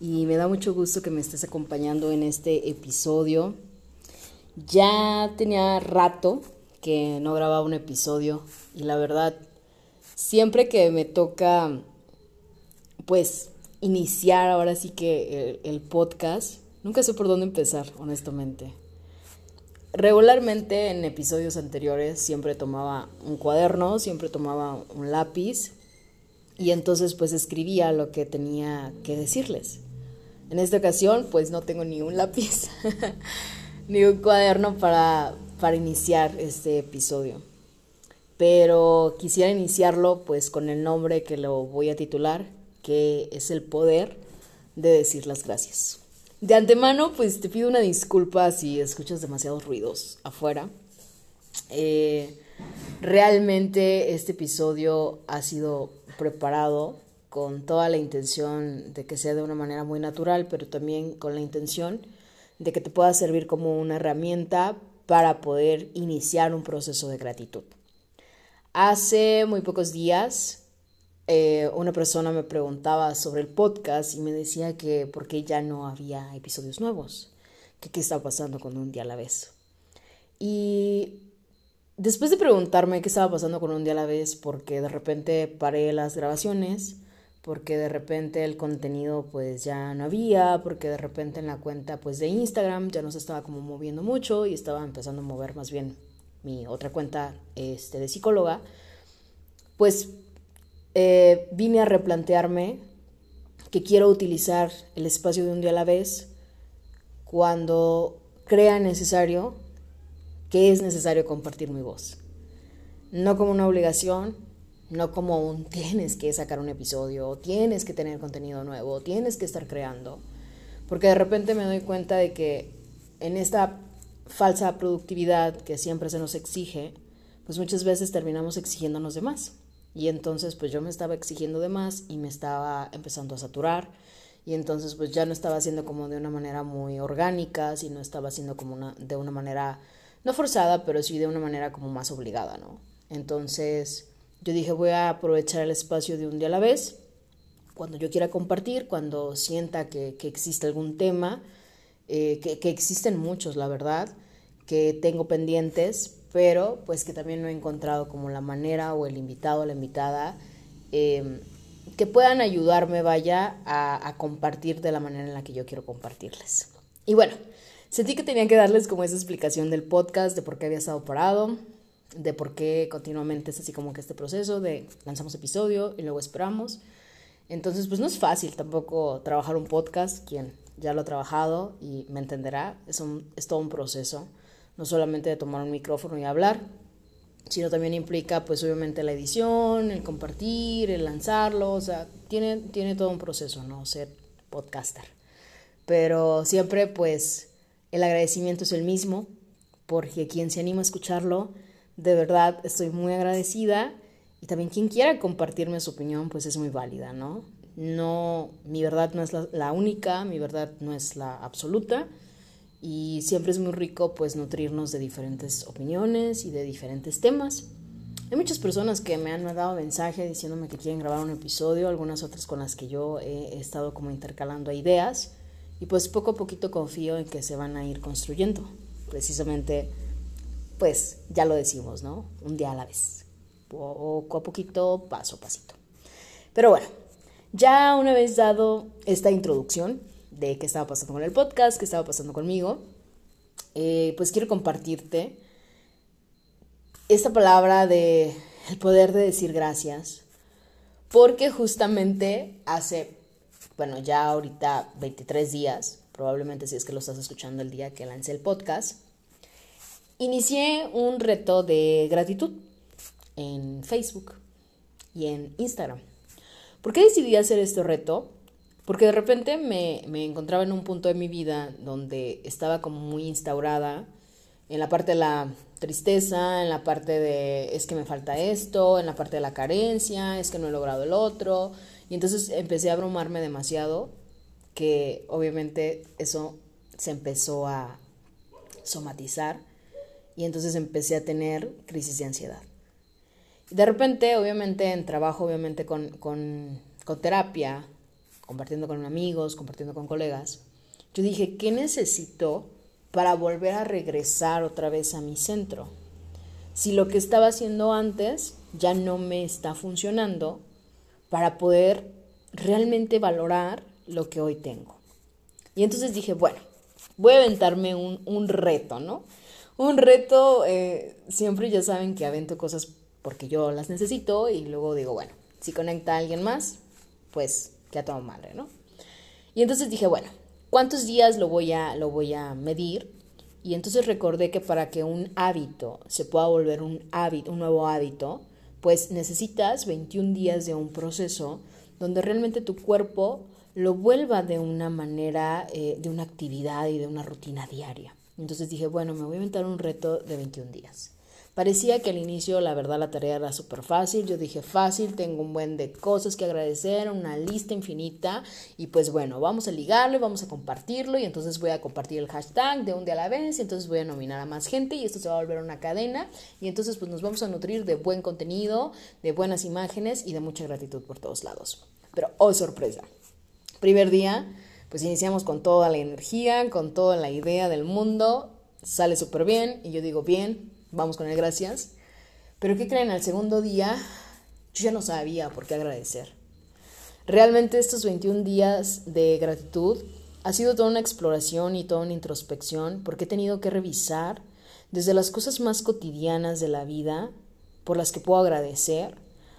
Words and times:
y 0.00 0.26
me 0.26 0.36
da 0.36 0.48
mucho 0.48 0.74
gusto 0.74 1.02
que 1.02 1.10
me 1.10 1.20
estés 1.20 1.44
acompañando 1.44 2.12
en 2.12 2.22
este 2.22 2.68
episodio. 2.68 3.54
Ya 4.68 5.32
tenía 5.36 5.80
rato 5.80 6.42
que 6.80 7.18
no 7.20 7.34
grababa 7.34 7.62
un 7.62 7.74
episodio 7.74 8.42
y 8.74 8.84
la 8.84 8.96
verdad, 8.96 9.34
siempre 10.14 10.68
que 10.68 10.90
me 10.90 11.04
toca, 11.04 11.80
pues, 13.06 13.50
iniciar 13.80 14.50
ahora 14.50 14.74
sí 14.74 14.90
que 14.90 15.60
el, 15.64 15.80
podcast, 15.80 16.60
nunca 16.82 17.02
sé 17.02 17.14
por 17.14 17.28
dónde 17.28 17.46
empezar, 17.46 17.86
honestamente. 17.98 18.72
Regularmente 19.92 20.90
en 20.90 21.04
episodios 21.04 21.56
anteriores 21.56 22.20
siempre 22.20 22.54
tomaba 22.54 23.08
un 23.24 23.36
cuaderno, 23.36 23.98
siempre 23.98 24.28
tomaba 24.28 24.84
un 24.94 25.10
lápiz 25.10 25.72
y 26.58 26.70
entonces 26.70 27.14
pues 27.14 27.32
escribía 27.32 27.92
lo 27.92 28.12
que 28.12 28.26
tenía 28.26 28.92
que 29.04 29.16
decirles. 29.16 29.80
En 30.50 30.58
esta 30.58 30.76
ocasión 30.76 31.26
pues 31.30 31.50
no 31.50 31.62
tengo 31.62 31.84
ni 31.84 32.02
un 32.02 32.16
lápiz 32.16 32.68
ni 33.88 34.04
un 34.04 34.18
cuaderno 34.18 34.76
para, 34.76 35.34
para 35.60 35.76
iniciar 35.76 36.34
este 36.38 36.78
episodio. 36.78 37.42
Pero 38.36 39.16
quisiera 39.18 39.50
iniciarlo 39.50 40.22
pues 40.24 40.50
con 40.50 40.68
el 40.68 40.82
nombre 40.82 41.22
que 41.22 41.36
lo 41.36 41.64
voy 41.64 41.90
a 41.90 41.96
titular, 41.96 42.46
que 42.82 43.28
es 43.32 43.50
el 43.50 43.62
poder 43.62 44.16
de 44.76 44.90
decir 44.90 45.26
las 45.26 45.44
gracias. 45.44 46.00
De 46.40 46.54
antemano, 46.54 47.12
pues 47.14 47.40
te 47.40 47.48
pido 47.48 47.68
una 47.68 47.80
disculpa 47.80 48.52
si 48.52 48.78
escuchas 48.80 49.22
demasiados 49.22 49.64
ruidos 49.64 50.18
afuera. 50.22 50.68
Eh, 51.70 52.38
realmente 53.00 54.12
este 54.12 54.32
episodio 54.32 55.20
ha 55.26 55.40
sido 55.40 55.90
preparado 56.18 56.96
con 57.36 57.66
toda 57.66 57.90
la 57.90 57.98
intención 57.98 58.94
de 58.94 59.04
que 59.04 59.18
sea 59.18 59.34
de 59.34 59.42
una 59.42 59.54
manera 59.54 59.84
muy 59.84 60.00
natural, 60.00 60.46
pero 60.48 60.68
también 60.68 61.12
con 61.12 61.34
la 61.34 61.42
intención 61.42 62.00
de 62.58 62.72
que 62.72 62.80
te 62.80 62.88
pueda 62.88 63.12
servir 63.12 63.46
como 63.46 63.78
una 63.78 63.96
herramienta 63.96 64.78
para 65.04 65.42
poder 65.42 65.90
iniciar 65.92 66.54
un 66.54 66.62
proceso 66.62 67.08
de 67.08 67.18
gratitud. 67.18 67.64
Hace 68.72 69.44
muy 69.46 69.60
pocos 69.60 69.92
días 69.92 70.62
eh, 71.26 71.68
una 71.74 71.92
persona 71.92 72.32
me 72.32 72.42
preguntaba 72.42 73.14
sobre 73.14 73.42
el 73.42 73.48
podcast 73.48 74.14
y 74.14 74.20
me 74.20 74.32
decía 74.32 74.78
que 74.78 75.06
por 75.06 75.28
qué 75.28 75.44
ya 75.44 75.60
no 75.60 75.86
había 75.86 76.34
episodios 76.34 76.80
nuevos, 76.80 77.34
que 77.80 77.90
qué 77.90 78.00
estaba 78.00 78.22
pasando 78.22 78.58
con 78.58 78.78
un 78.78 78.92
día 78.92 79.02
a 79.02 79.04
la 79.04 79.16
vez. 79.16 79.50
Y 80.38 81.20
después 81.98 82.30
de 82.30 82.38
preguntarme 82.38 83.02
qué 83.02 83.10
estaba 83.10 83.30
pasando 83.30 83.60
con 83.60 83.72
un 83.72 83.84
día 83.84 83.92
a 83.92 83.96
la 83.96 84.06
vez, 84.06 84.36
porque 84.36 84.80
de 84.80 84.88
repente 84.88 85.48
paré 85.48 85.92
las 85.92 86.16
grabaciones, 86.16 86.96
porque 87.46 87.78
de 87.78 87.88
repente 87.88 88.44
el 88.44 88.56
contenido 88.56 89.28
pues 89.30 89.62
ya 89.62 89.94
no 89.94 90.02
había, 90.02 90.62
porque 90.64 90.88
de 90.88 90.96
repente 90.96 91.38
en 91.38 91.46
la 91.46 91.58
cuenta 91.58 91.96
pues 91.96 92.18
de 92.18 92.26
Instagram 92.26 92.90
ya 92.90 93.02
no 93.02 93.12
se 93.12 93.18
estaba 93.18 93.44
como 93.44 93.60
moviendo 93.60 94.02
mucho 94.02 94.46
y 94.46 94.52
estaba 94.52 94.82
empezando 94.82 95.22
a 95.22 95.24
mover 95.24 95.54
más 95.54 95.70
bien 95.70 95.96
mi 96.42 96.66
otra 96.66 96.90
cuenta 96.90 97.36
este, 97.54 98.00
de 98.00 98.08
psicóloga, 98.08 98.60
pues 99.76 100.08
eh, 100.96 101.48
vine 101.52 101.80
a 101.80 101.84
replantearme 101.84 102.80
que 103.70 103.84
quiero 103.84 104.08
utilizar 104.08 104.72
el 104.96 105.06
espacio 105.06 105.44
de 105.44 105.52
un 105.52 105.60
día 105.60 105.70
a 105.70 105.74
la 105.74 105.84
vez 105.84 106.26
cuando 107.24 108.18
crea 108.44 108.80
necesario 108.80 109.54
que 110.50 110.72
es 110.72 110.82
necesario 110.82 111.24
compartir 111.24 111.70
mi 111.70 111.82
voz. 111.82 112.18
No 113.12 113.36
como 113.36 113.52
una 113.52 113.68
obligación, 113.68 114.34
no 114.90 115.12
como 115.12 115.40
un 115.48 115.64
tienes 115.64 116.16
que 116.16 116.32
sacar 116.32 116.58
un 116.58 116.68
episodio, 116.68 117.36
tienes 117.36 117.84
que 117.84 117.94
tener 117.94 118.18
contenido 118.18 118.64
nuevo, 118.64 119.00
tienes 119.00 119.36
que 119.36 119.44
estar 119.44 119.66
creando. 119.66 120.18
Porque 120.88 121.08
de 121.08 121.16
repente 121.16 121.54
me 121.54 121.64
doy 121.64 121.80
cuenta 121.80 122.16
de 122.16 122.32
que 122.32 122.70
en 123.20 123.36
esta 123.36 123.80
falsa 124.26 124.78
productividad 124.78 125.56
que 125.56 125.78
siempre 125.78 126.10
se 126.10 126.18
nos 126.18 126.34
exige, 126.34 126.94
pues 127.44 127.58
muchas 127.58 127.84
veces 127.84 128.12
terminamos 128.12 128.56
exigiéndonos 128.56 129.14
de 129.14 129.22
más. 129.22 129.52
Y 129.94 130.08
entonces 130.08 130.54
pues 130.54 130.70
yo 130.70 130.82
me 130.82 130.90
estaba 130.90 131.14
exigiendo 131.14 131.58
de 131.58 131.68
más 131.68 132.04
y 132.08 132.18
me 132.18 132.28
estaba 132.28 132.88
empezando 132.92 133.34
a 133.34 133.38
saturar. 133.38 133.88
Y 134.44 134.54
entonces 134.54 134.94
pues 134.94 135.10
ya 135.10 135.26
no 135.26 135.32
estaba 135.32 135.56
haciendo 135.56 135.84
como 135.84 136.08
de 136.08 136.18
una 136.18 136.30
manera 136.30 136.62
muy 136.62 137.00
orgánica, 137.00 137.76
sino 137.76 138.00
estaba 138.00 138.28
haciendo 138.28 138.56
como 138.56 138.74
una, 138.74 138.94
de 138.98 139.16
una 139.16 139.32
manera, 139.32 139.80
no 140.22 140.34
forzada, 140.34 140.84
pero 140.84 141.02
sí 141.02 141.18
de 141.18 141.26
una 141.26 141.40
manera 141.40 141.72
como 141.72 141.88
más 141.88 142.12
obligada, 142.12 142.56
¿no? 142.58 142.78
Entonces 143.10 144.08
yo 144.42 144.52
dije 144.52 144.72
voy 144.72 144.90
a 144.90 145.08
aprovechar 145.08 145.62
el 145.62 145.70
espacio 145.70 146.18
de 146.18 146.26
un 146.26 146.38
día 146.38 146.48
a 146.48 146.50
la 146.50 146.58
vez, 146.58 146.98
cuando 147.74 147.98
yo 147.98 148.10
quiera 148.10 148.30
compartir, 148.30 148.86
cuando 148.88 149.36
sienta 149.36 149.88
que, 149.88 150.14
que 150.18 150.28
existe 150.28 150.66
algún 150.66 150.96
tema, 150.96 151.42
eh, 152.08 152.40
que, 152.42 152.58
que 152.58 152.70
existen 152.70 153.18
muchos, 153.18 153.56
la 153.56 153.68
verdad, 153.68 154.08
que 154.66 154.98
tengo 155.00 155.28
pendientes, 155.28 156.16
pero 156.32 156.82
pues 156.86 157.04
que 157.04 157.12
también 157.12 157.42
no 157.42 157.48
he 157.48 157.52
encontrado 157.52 158.08
como 158.08 158.30
la 158.30 158.40
manera 158.40 158.94
o 158.94 159.06
el 159.06 159.16
invitado 159.16 159.62
o 159.62 159.66
la 159.66 159.72
invitada 159.72 160.38
eh, 160.92 161.40
que 161.96 162.06
puedan 162.06 162.40
ayudarme, 162.40 163.02
vaya, 163.02 163.58
a, 163.64 164.08
a, 164.08 164.16
compartir 164.16 164.80
de 164.80 164.92
la 164.92 165.00
manera 165.00 165.24
en 165.24 165.34
la 165.34 165.42
que 165.42 165.52
yo 165.52 165.66
quiero 165.66 165.84
compartirles. 165.84 166.68
Y 167.04 167.14
bueno, 167.14 167.34
sentí 167.90 168.14
que 168.14 168.22
tenía 168.22 168.46
que 168.48 168.56
darles 168.56 168.88
como 168.88 169.04
esa 169.04 169.14
explicación 169.14 169.70
del 169.70 169.82
podcast, 169.82 170.34
de 170.34 170.42
por 170.42 170.58
qué 170.58 170.66
había 170.66 170.78
estado 170.78 171.04
parado, 171.04 171.56
de 172.18 172.32
por 172.32 172.54
qué 172.54 172.88
continuamente 172.90 173.50
es 173.50 173.60
así 173.60 173.72
como 173.72 173.92
que 173.92 174.00
este 174.00 174.14
proceso 174.14 174.60
de 174.60 174.88
lanzamos 175.04 175.34
episodio 175.34 175.94
y 175.96 176.02
luego 176.02 176.18
esperamos. 176.18 176.80
Entonces, 177.48 177.86
pues 177.86 178.00
no 178.00 178.06
es 178.06 178.18
fácil 178.18 178.56
tampoco 178.56 179.20
trabajar 179.22 179.56
un 179.56 179.64
podcast, 179.64 180.26
quien 180.28 180.52
ya 180.78 180.92
lo 180.92 181.02
ha 181.02 181.04
trabajado 181.04 181.76
y 181.80 182.06
me 182.08 182.20
entenderá, 182.20 182.78
es, 182.86 183.00
un, 183.00 183.30
es 183.36 183.46
todo 183.46 183.60
un 183.60 183.68
proceso 183.68 184.26
no 184.76 184.84
solamente 184.84 185.30
de 185.30 185.36
tomar 185.36 185.62
un 185.62 185.70
micrófono 185.70 186.18
y 186.18 186.24
hablar, 186.24 186.60
sino 187.48 187.70
también 187.70 187.94
implica 187.94 188.44
pues 188.44 188.62
obviamente 188.62 189.02
la 189.02 189.12
edición, 189.12 189.90
el 189.90 190.02
compartir, 190.02 190.90
el 190.90 191.04
lanzarlo, 191.04 191.72
o 191.72 191.80
sea, 191.80 192.08
tiene, 192.28 192.58
tiene 192.58 192.94
todo 192.94 193.10
un 193.10 193.18
proceso, 193.18 193.62
¿no? 193.62 193.86
Ser 193.86 194.08
podcaster. 194.50 195.04
Pero 195.86 196.44
siempre 196.44 196.86
pues 196.86 197.48
el 197.92 198.02
agradecimiento 198.02 198.64
es 198.64 198.72
el 198.72 198.82
mismo, 198.82 199.26
porque 199.86 200.26
quien 200.26 200.50
se 200.50 200.60
anima 200.60 200.80
a 200.80 200.82
escucharlo, 200.82 201.50
de 201.96 202.14
verdad 202.14 202.58
estoy 202.64 202.90
muy 202.90 203.12
agradecida 203.12 203.92
y 204.40 204.46
también 204.46 204.68
quien 204.68 204.88
quiera 204.88 205.18
compartirme 205.18 205.80
su 205.80 205.90
opinión 205.90 206.28
pues 206.28 206.46
es 206.46 206.56
muy 206.56 206.68
válida, 206.68 207.12
¿no? 207.12 207.42
No, 207.76 208.50
mi 208.64 208.82
verdad 208.82 209.12
no 209.12 209.22
es 209.22 209.32
la, 209.32 209.72
única, 209.72 210.24
mi 210.24 210.38
verdad 210.38 210.72
no 210.80 210.94
es 210.94 211.14
la 211.14 211.36
absoluta, 211.36 212.06
y 212.80 213.20
siempre 213.22 213.52
es 213.52 213.58
muy 213.58 213.72
rico 213.72 214.14
pues 214.14 214.34
nutrirnos 214.34 214.92
de 214.92 214.98
diferentes 214.98 215.66
opiniones 215.66 216.46
y 216.46 216.50
de 216.50 216.62
diferentes 216.62 217.20
temas. 217.20 217.64
Hay 218.30 218.36
muchas 218.36 218.58
personas 218.58 219.02
que 219.02 219.18
me 219.18 219.30
han 219.30 219.44
dado 219.44 219.76
mensaje 219.76 220.26
diciéndome 220.26 220.68
que 220.68 220.78
quieren 220.78 221.00
grabar 221.00 221.22
un 221.22 221.30
episodio, 221.30 221.88
algunas 221.88 222.22
otras 222.22 222.46
con 222.46 222.60
las 222.60 222.76
que 222.76 222.88
yo 222.88 223.20
he 223.20 223.58
estado 223.60 223.92
como 223.92 224.10
intercalando 224.10 224.72
ideas 224.72 225.32
y 225.78 225.86
pues 225.86 226.08
poco 226.08 226.32
a 226.32 226.34
poquito 226.34 226.70
confío 226.70 227.18
en 227.18 227.26
que 227.26 227.42
se 227.42 227.56
van 227.56 227.76
a 227.76 227.86
ir 227.86 228.00
construyendo. 228.00 228.68
Precisamente 229.10 229.88
pues 230.78 231.18
ya 231.30 231.44
lo 231.44 231.54
decimos, 231.54 232.02
¿no? 232.02 232.26
Un 232.42 232.56
día 232.56 232.72
a 232.72 232.74
la 232.74 232.84
vez. 232.84 233.24
Poco 233.68 234.38
a 234.38 234.42
poquito, 234.42 235.06
paso 235.08 235.36
a 235.36 235.40
pasito. 235.40 235.74
Pero 236.52 236.70
bueno, 236.70 236.86
ya 237.52 237.96
una 237.96 238.12
vez 238.12 238.36
dado 238.36 238.86
esta 239.04 239.30
introducción, 239.30 240.00
de 240.30 240.58
qué 240.58 240.66
estaba 240.66 240.86
pasando 240.86 241.14
con 241.14 241.22
el 241.22 241.32
podcast, 241.32 241.78
qué 241.78 241.84
estaba 241.84 242.04
pasando 242.04 242.32
conmigo, 242.32 242.78
eh, 243.74 244.14
pues 244.16 244.32
quiero 244.32 244.48
compartirte 244.48 245.36
esta 247.08 247.32
palabra 247.32 247.86
de 247.86 248.34
el 248.68 248.78
poder 248.78 249.12
de 249.12 249.20
decir 249.20 249.52
gracias, 249.52 250.22
porque 251.10 251.50
justamente 251.50 252.60
hace, 252.66 253.16
bueno, 253.76 253.98
ya 253.98 254.26
ahorita 254.26 254.92
23 254.98 255.52
días, 255.52 256.00
probablemente 256.12 256.66
si 256.66 256.76
es 256.76 256.84
que 256.84 256.92
lo 256.92 256.98
estás 256.98 257.18
escuchando 257.18 257.62
el 257.62 257.70
día 257.70 257.94
que 257.94 258.06
lancé 258.06 258.32
el 258.32 258.40
podcast, 258.40 259.05
inicié 260.18 260.88
un 260.92 261.20
reto 261.20 261.62
de 261.62 262.08
gratitud 262.10 262.50
en 263.36 263.82
Facebook 263.84 264.34
y 265.14 265.26
en 265.26 265.54
Instagram. 265.58 265.98
¿Por 266.82 266.92
qué 266.92 267.04
decidí 267.04 267.36
hacer 267.36 267.58
este 267.58 267.82
reto? 267.82 268.28
Porque 268.84 269.06
de 269.06 269.12
repente 269.12 269.56
me, 269.56 270.02
me 270.08 270.24
encontraba 270.24 270.62
en 270.62 270.72
un 270.72 270.84
punto 270.84 271.08
de 271.08 271.14
mi 271.14 271.28
vida 271.28 271.74
donde 271.80 272.40
estaba 272.44 272.80
como 272.80 273.00
muy 273.00 273.24
instaurada 273.26 274.06
en 274.68 274.80
la 274.80 274.88
parte 274.88 275.12
de 275.12 275.18
la 275.18 275.52
tristeza, 275.78 276.62
en 276.62 276.70
la 276.70 276.82
parte 276.82 277.18
de 277.18 277.76
es 277.76 277.86
que 277.86 277.94
me 277.94 278.04
falta 278.04 278.38
esto, 278.38 278.98
en 278.98 279.06
la 279.06 279.14
parte 279.14 279.36
de 279.36 279.40
la 279.40 279.54
carencia, 279.54 280.40
es 280.40 280.50
que 280.50 280.58
no 280.58 280.68
he 280.68 280.70
logrado 280.70 281.04
el 281.04 281.12
otro. 281.12 281.72
Y 282.08 282.14
entonces 282.14 282.48
empecé 282.50 282.90
a 282.90 282.94
abrumarme 282.94 283.40
demasiado, 283.40 284.10
que 284.74 285.24
obviamente 285.28 286.04
eso 286.18 286.56
se 286.96 287.10
empezó 287.10 287.66
a 287.66 287.98
somatizar 288.84 289.60
y 290.36 290.44
entonces 290.44 290.74
empecé 290.74 291.16
a 291.16 291.24
tener 291.24 291.72
crisis 291.86 292.18
de 292.18 292.26
ansiedad. 292.26 292.62
De 293.70 293.84
repente, 293.84 294.36
obviamente, 294.36 294.92
en 294.92 295.06
trabajo, 295.06 295.44
obviamente 295.44 295.86
con, 295.86 296.10
con, 296.10 296.80
con 297.04 297.20
terapia, 297.20 297.84
compartiendo 298.42 298.86
con 298.86 299.04
amigos, 299.04 299.56
compartiendo 299.56 299.94
con 299.94 300.06
colegas, 300.06 300.60
yo 301.14 301.22
dije, 301.22 301.56
¿qué 301.56 301.72
necesito 301.72 302.66
para 303.10 303.34
volver 303.34 303.74
a 303.74 303.84
regresar 303.84 304.62
otra 304.62 304.88
vez 304.90 305.14
a 305.14 305.20
mi 305.20 305.36
centro? 305.36 305.88
Si 306.74 306.92
lo 306.92 307.08
que 307.08 307.18
estaba 307.18 307.48
haciendo 307.48 307.92
antes 307.92 308.54
ya 308.78 308.94
no 308.94 309.18
me 309.18 309.42
está 309.42 309.74
funcionando, 309.74 310.60
para 311.30 311.58
poder 311.58 312.12
realmente 312.52 313.18
valorar 313.18 313.82
lo 314.06 314.28
que 314.28 314.40
hoy 314.40 314.54
tengo. 314.54 314.96
Y 315.74 315.82
entonces 315.82 316.14
dije, 316.14 316.34
bueno, 316.34 316.58
voy 317.16 317.34
a 317.34 317.38
aventarme 317.38 317.94
un, 317.94 318.20
un 318.24 318.48
reto, 318.48 319.00
¿no? 319.00 319.24
Un 319.78 319.98
reto, 319.98 320.64
eh, 320.64 321.16
siempre 321.28 321.68
ya 321.70 321.82
saben 321.82 322.14
que 322.14 322.24
avento 322.24 322.56
cosas 322.56 322.88
porque 323.22 323.48
yo 323.48 323.72
las 323.72 323.90
necesito 323.90 324.48
y 324.48 324.64
luego 324.64 324.94
digo, 324.94 325.12
bueno, 325.12 325.32
si 325.60 325.72
conecta 325.72 326.14
a 326.14 326.18
alguien 326.18 326.42
más, 326.42 326.76
pues 327.30 327.72
que 327.90 327.98
a 327.98 328.18
madre, 328.20 328.54
¿no? 328.54 328.68
Y 329.54 329.62
entonces 329.62 329.90
dije, 329.90 330.06
bueno, 330.06 330.28
¿cuántos 330.70 331.06
días 331.06 331.38
lo 331.38 331.48
voy 331.48 331.72
a, 331.72 331.96
lo 331.96 332.10
voy 332.10 332.34
a 332.34 332.54
medir? 332.54 333.10
Y 333.62 333.74
entonces 333.74 334.06
recordé 334.06 334.50
que 334.50 334.60
para 334.60 334.90
que 334.90 335.04
un 335.04 335.30
hábito 335.34 336.00
se 336.06 336.24
pueda 336.24 336.46
volver 336.46 336.82
un 336.82 337.02
hábito, 337.10 337.52
un 337.52 337.58
nuevo 337.58 337.86
hábito, 337.86 338.40
pues 338.80 339.10
necesitas 339.10 339.86
21 339.86 340.32
días 340.32 340.66
de 340.66 340.74
un 340.74 340.88
proceso 340.88 341.60
donde 341.98 342.22
realmente 342.22 342.60
tu 342.60 342.76
cuerpo 342.76 343.40
lo 343.74 343.94
vuelva 343.94 344.42
de 344.42 344.58
una 344.58 344.88
manera, 344.88 345.66
eh, 345.72 345.96
de 345.98 346.08
una 346.08 346.22
actividad 346.22 346.88
y 346.88 346.98
de 346.98 347.06
una 347.06 347.22
rutina 347.22 347.66
diaria. 347.66 348.15
Entonces 348.38 348.68
dije, 348.68 348.86
bueno, 348.86 349.14
me 349.14 349.24
voy 349.24 349.34
a 349.34 349.36
inventar 349.36 349.64
un 349.64 349.78
reto 349.78 350.18
de 350.18 350.36
21 350.36 350.70
días. 350.72 351.12
Parecía 351.56 352.02
que 352.02 352.10
al 352.10 352.18
inicio, 352.18 352.60
la 352.60 352.74
verdad, 352.74 352.98
la 352.98 353.10
tarea 353.10 353.36
era 353.36 353.50
súper 353.50 353.82
fácil. 353.82 354.26
Yo 354.26 354.36
dije, 354.36 354.60
fácil, 354.60 355.14
tengo 355.14 355.40
un 355.40 355.54
buen 355.54 355.78
de 355.78 355.90
cosas 355.90 356.36
que 356.36 356.44
agradecer, 356.44 357.10
una 357.10 357.38
lista 357.38 357.72
infinita. 357.72 358.44
Y 358.76 358.88
pues 358.88 359.10
bueno, 359.10 359.40
vamos 359.40 359.66
a 359.66 359.70
ligarlo, 359.70 360.20
vamos 360.20 360.42
a 360.42 360.48
compartirlo. 360.48 361.16
Y 361.18 361.24
entonces 361.24 361.58
voy 361.58 361.70
a 361.70 361.80
compartir 361.80 362.18
el 362.18 362.28
hashtag 362.28 362.84
de 362.84 362.92
un 362.92 363.06
día 363.06 363.14
a 363.14 363.16
la 363.16 363.28
vez. 363.30 363.58
Y 363.58 363.62
entonces 363.62 363.88
voy 363.88 364.00
a 364.00 364.04
nominar 364.04 364.38
a 364.38 364.44
más 364.44 364.66
gente. 364.66 364.96
Y 364.96 365.06
esto 365.06 365.18
se 365.18 365.30
va 365.30 365.36
a 365.36 365.40
volver 365.40 365.56
una 365.62 365.80
cadena. 365.80 366.28
Y 366.60 366.68
entonces 366.68 366.98
pues 366.98 367.10
nos 367.10 367.22
vamos 367.22 367.42
a 367.42 367.48
nutrir 367.48 367.86
de 367.86 367.94
buen 367.94 368.20
contenido, 368.20 368.92
de 369.22 369.32
buenas 369.32 369.64
imágenes 369.64 370.26
y 370.26 370.34
de 370.34 370.40
mucha 370.40 370.64
gratitud 370.64 371.00
por 371.04 371.18
todos 371.18 371.42
lados. 371.42 371.86
Pero, 372.12 372.32
oh 372.36 372.52
sorpresa. 372.52 373.00
Primer 373.80 374.10
día, 374.10 374.46
pues 374.96 375.04
iniciamos 375.04 375.44
con 375.44 375.62
toda 375.62 375.90
la 375.90 375.98
energía, 375.98 376.70
con 376.70 376.94
toda 376.94 377.18
la 377.18 377.30
idea 377.30 377.68
del 377.68 377.84
mundo. 377.84 378.48
Sale 378.82 379.14
súper 379.16 379.44
bien. 379.44 379.82
Y 379.84 379.90
yo 379.90 380.00
digo, 380.00 380.22
bien, 380.22 380.72
vamos 380.90 381.18
con 381.18 381.26
el 381.28 381.36
gracias. 381.36 381.90
Pero 382.58 382.78
¿qué 382.78 382.88
creen? 382.88 383.10
Al 383.10 383.22
segundo 383.22 383.60
día 383.60 383.94
yo 384.72 384.84
ya 384.84 384.92
no 384.92 385.02
sabía 385.02 385.50
por 385.50 385.66
qué 385.66 385.74
agradecer. 385.74 386.32
Realmente 387.26 387.78
estos 387.78 388.06
21 388.06 388.42
días 388.42 389.02
de 389.12 389.36
gratitud 389.36 390.02
ha 390.44 390.54
sido 390.54 390.74
toda 390.74 390.88
una 390.88 391.00
exploración 391.00 391.76
y 391.76 391.84
toda 391.84 392.00
una 392.00 392.14
introspección 392.14 393.02
porque 393.04 393.24
he 393.24 393.28
tenido 393.28 393.60
que 393.60 393.68
revisar 393.68 394.40
desde 394.92 395.12
las 395.12 395.30
cosas 395.30 395.60
más 395.60 395.82
cotidianas 395.82 396.58
de 396.58 396.68
la 396.68 396.86
vida 396.86 397.32
por 397.84 397.98
las 397.98 398.12
que 398.12 398.20
puedo 398.20 398.40
agradecer 398.40 399.14